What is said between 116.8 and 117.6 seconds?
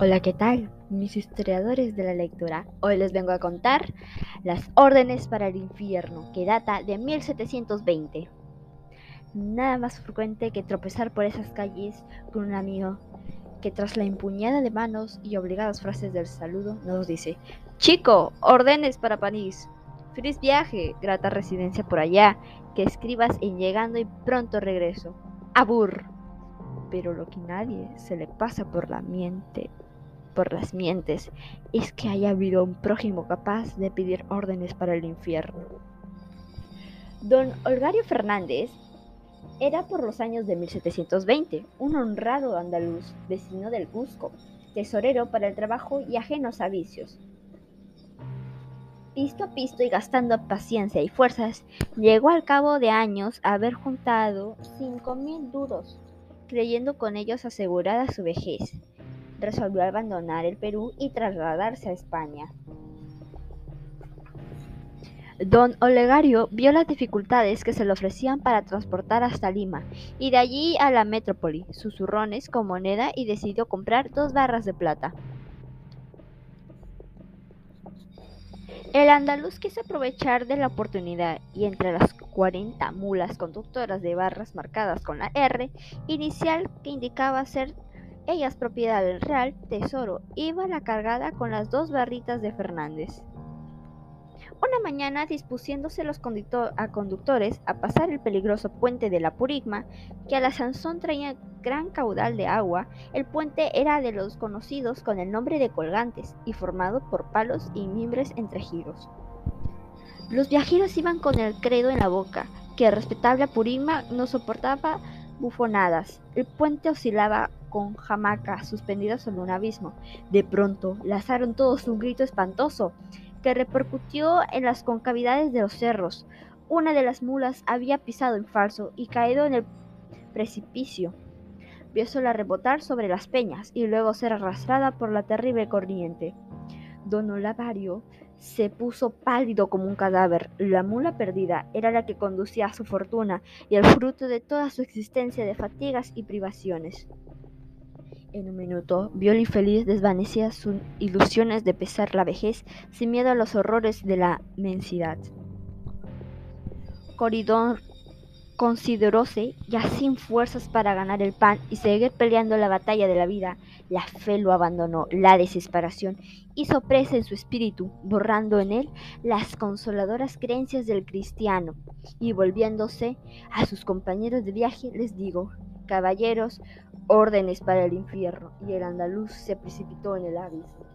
oscilaba